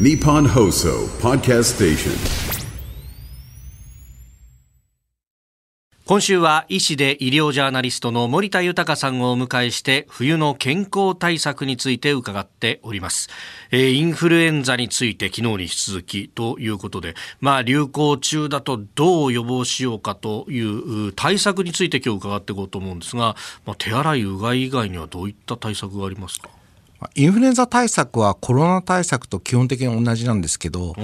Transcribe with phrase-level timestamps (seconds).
[0.00, 2.12] Nippon Hoso Podcast Station.
[6.06, 13.28] 今週は医師で医療ジャーナリストの森田豊さんをお迎えして冬の健康対策について伺っております、
[13.70, 23.36] えー、インフルエンザについて昨日に引き続きということでまあ流行中だとどう予防しようかという対策について今日伺っていこうと思うんですが、
[23.66, 26.48] まあ、手洗いうがい以外にはどういった対策がありますか？
[27.14, 30.94] インフルエンザ対策はコロナ対策と基本的に同じなんですけど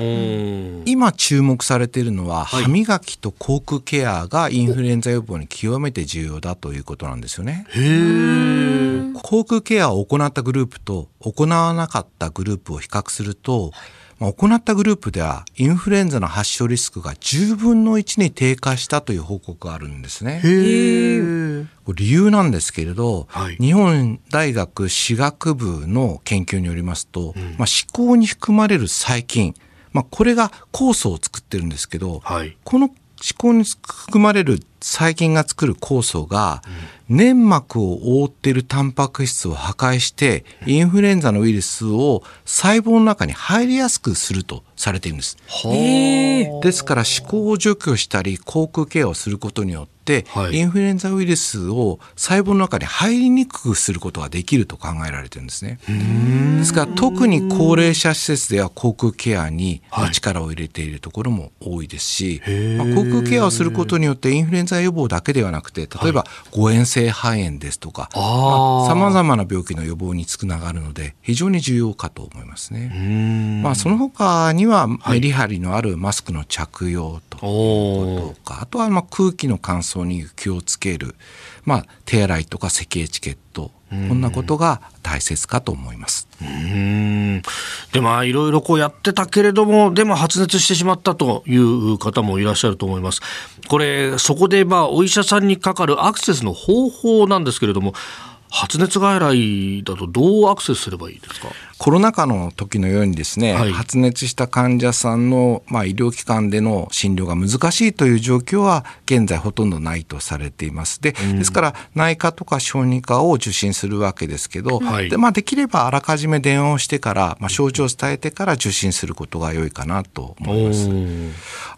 [0.85, 7.67] 今注目されているのは、歯磨きと口腔ケアがインフルエンザ予防に極めて重要だということなんですよね。
[9.23, 13.73] 口腔ケアを行ったグループと行わなかったグループを比較すると
[14.19, 20.41] まあ、行ったグループではインフルエンザの発症リスクが10分の1に低下したという報告があるんですね。
[21.95, 29.55] 理由なんですけれど、はい、日本大学歯学部の研究によりますと、うん、まあ、歯垢に含まれる細菌、
[29.93, 36.63] まあ、これが酵素を作ってるんですけど、はい、この歯垢に含まれる細菌が作る酵素が
[37.09, 44.63] 粘膜を覆っているタンパク質を破壊してインフルエンザのウイルスを細胞の中に入りやすくすると。
[44.79, 45.37] されているんです。
[46.63, 55.79] ですから歯垢を除去したり口腔ケアをすることによって、はい、インフルエンザウイルスを細胞の中に入りにくくすることができると考えられてるんですね。
[56.59, 73.61] ですから特に高齢者施設では口腔ケアに力を入れているところも多いですし、はい、まあ、口腔ケアをすることによってインフルエンザ予防だけではなくて例えば誤嚥性肺炎ですとかさまざ、まな病気の予防につながるので非常に重要かと思いますね。
[73.63, 81.15] まあ、その他にはメリハリのあるマスクの着用ということか、はい、あとはま空気の乾燥に気をつける、
[81.65, 86.29] まあ、手洗いとか咳エチケットこんなことが大切かと思います。
[86.43, 87.43] うん
[87.93, 93.23] でまあいろいろこうやってたけれどもでも発熱してしまったという方もいらっしゃると思います。
[93.69, 97.95] これそこでまあお医者さんにかかるアクセスの方法なんですけれども
[98.51, 101.49] 発熱外来だとどうアクセスすればいいですか
[101.79, 111.01] コロナ禍の時のようにですね、はい、発熱した患者さんの、まあ、医療機関での診療が難しいという状況は現在ほとんどないとされています。
[111.01, 120.91] で,、ですから内科とか小児科を受診するわけですけど、はい、でまあ、できればあらかじめ電話をしてから、まあ、症状を伝えてから受診することが良いかなと思います。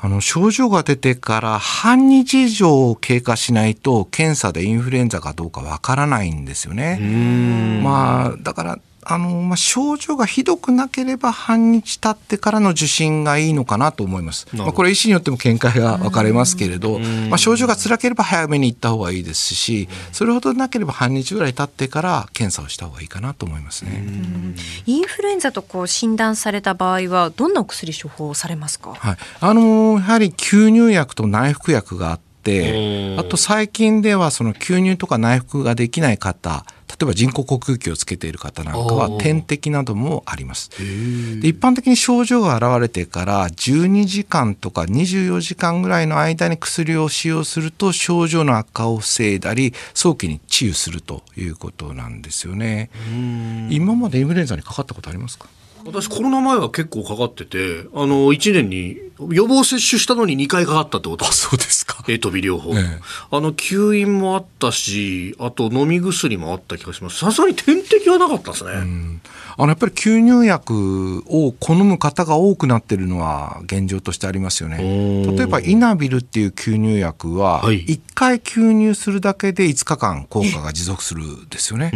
[0.00, 6.98] あの症状が出てから半日以上経過しないと検査でインフルエンザかどうかわからないんですよね。
[7.82, 8.78] まあだから
[9.12, 14.46] あのまあ、症状がひどくなければ半日経ってからの受診がいいのかなと思います。
[14.54, 24.04] まあ、これ医師によっても見解が分かれますけれど、まあ、症状が辛ければ早めに行った方がいいですし、それほどなければ半日ぐらい経ってから検査をした方がいいかなと思いますね。
[24.86, 28.94] インフルエンザとこう診断された場合はどんなお薬処方されますか？
[28.94, 36.64] はい、あのやはり吸入薬と内服薬があって、あと最近ではその吸入とか内服ができない方。
[36.90, 40.70] 例えば人工呼吸器をつけている方なんかは点滴などもあります。
[41.40, 52.90] で一般的に症状が現れてから12時間とか24時間ぐらいの間に薬を使用すると症状の悪化を防いだり早期に治癒するということなんですよね。
[53.70, 55.46] 今までインフルエンザにかかったことありますか？
[55.84, 58.98] 私コロナ前は結構かかっててあの1年に
[59.30, 61.26] 予防接種したのに2回かかったってこと。
[61.26, 62.02] あそうですか。
[62.08, 67.18] え飛び療法、ね、あの吸引もあったしあと飲み薬もあった気がします。
[67.18, 69.19] さすがに点滴はなかったですね、うん
[69.60, 74.78] あのやっぱり吸入薬を好む方が多くなっているのは現状としてありますよね。
[75.36, 81.90] 例えばイナビルっていう吸入薬は1回吸入するだけで5日間効果が持続するんですよね。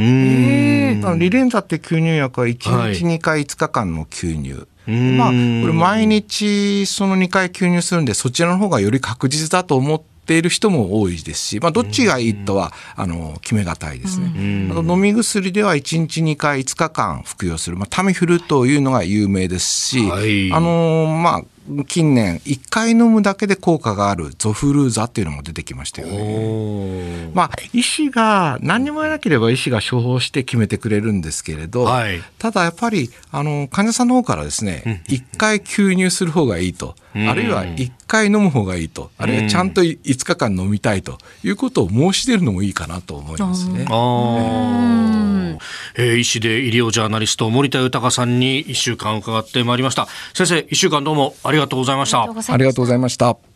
[1.19, 4.69] リレンザって吸入薬は1日2回5日間の吸入。
[4.87, 14.69] まあ、これ毎日その2回吸入するんでそちらの方がより確実だと思ってっている人も多いですし、まあ、どっちがいいとは、あの決めがたいですね。
[14.71, 27.24] あと飲み薬では1日2回5日間服用する、まあ、タミフルというのが有名ですし、はい、あのまあ近年1回飲むだけで効果があるゾフルーザっていうのも出てきましたよね。
[27.35, 43.87] まあ医師が何にもやなければ医師が処方して決めてくれるんですけれど、はい、ただやっぱりあの患者さんの方からですね、うん、1回吸入する方がいいと、うん、あるいは1回飲む方がいいと、あるいはちゃんと5日間飲みたいということを申し出るのもいいかなと思いますね。
[45.97, 50.09] えー、医師で医療ジャーナリスト森田豊さんに1週間伺ってまいりました。
[50.35, 52.23] 先生1週間どうもありがとうございました。
[52.23, 53.54] ありがとうございました